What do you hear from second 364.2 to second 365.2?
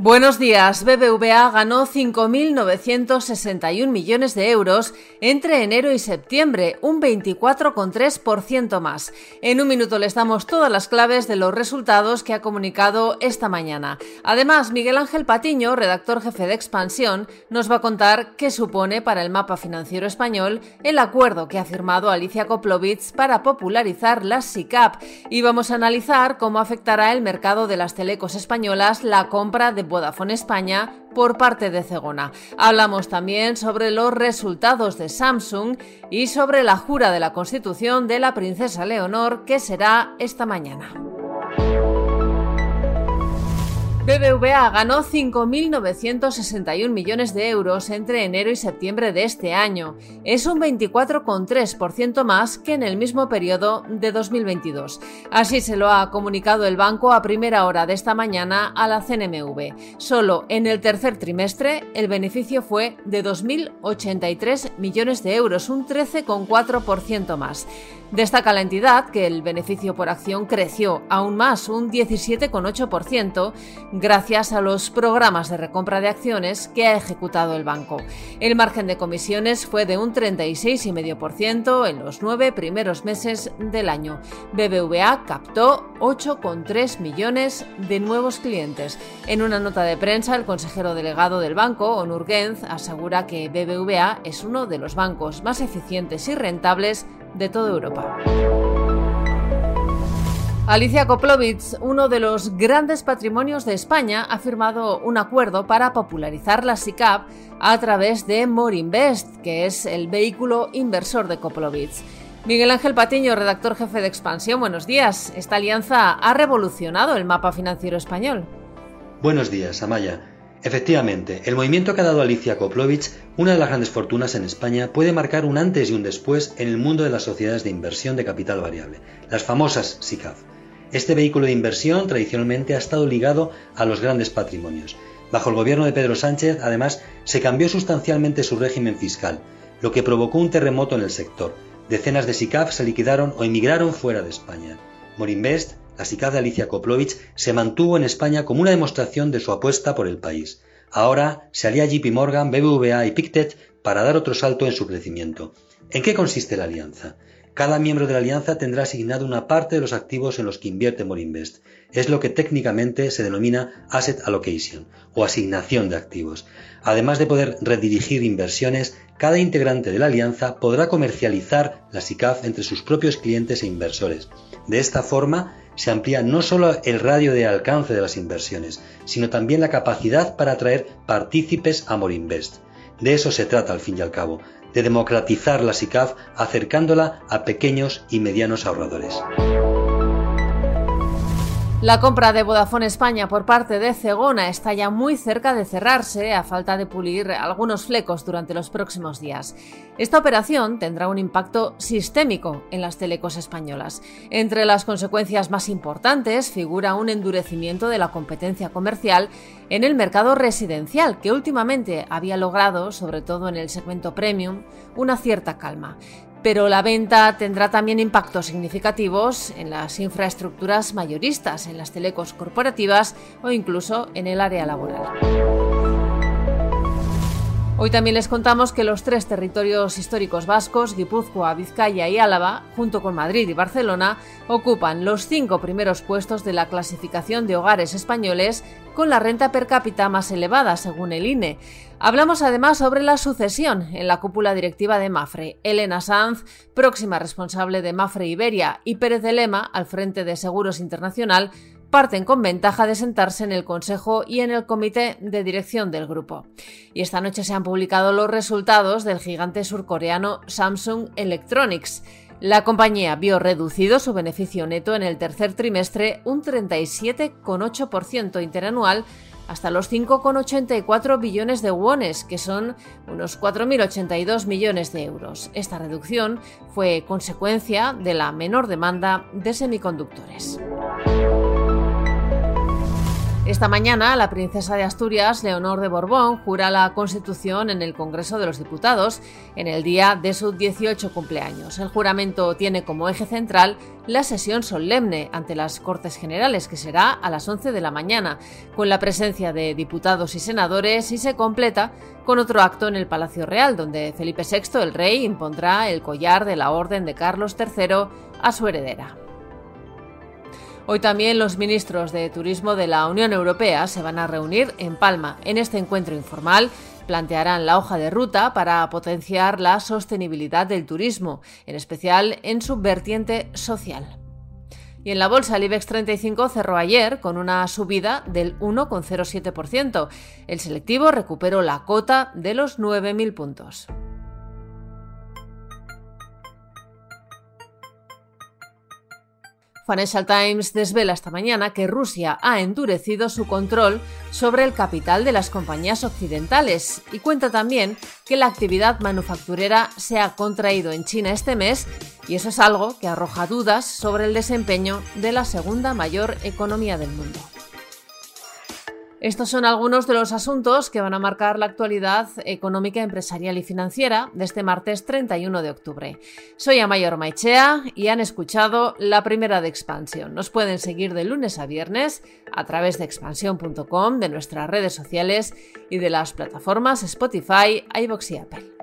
de este martes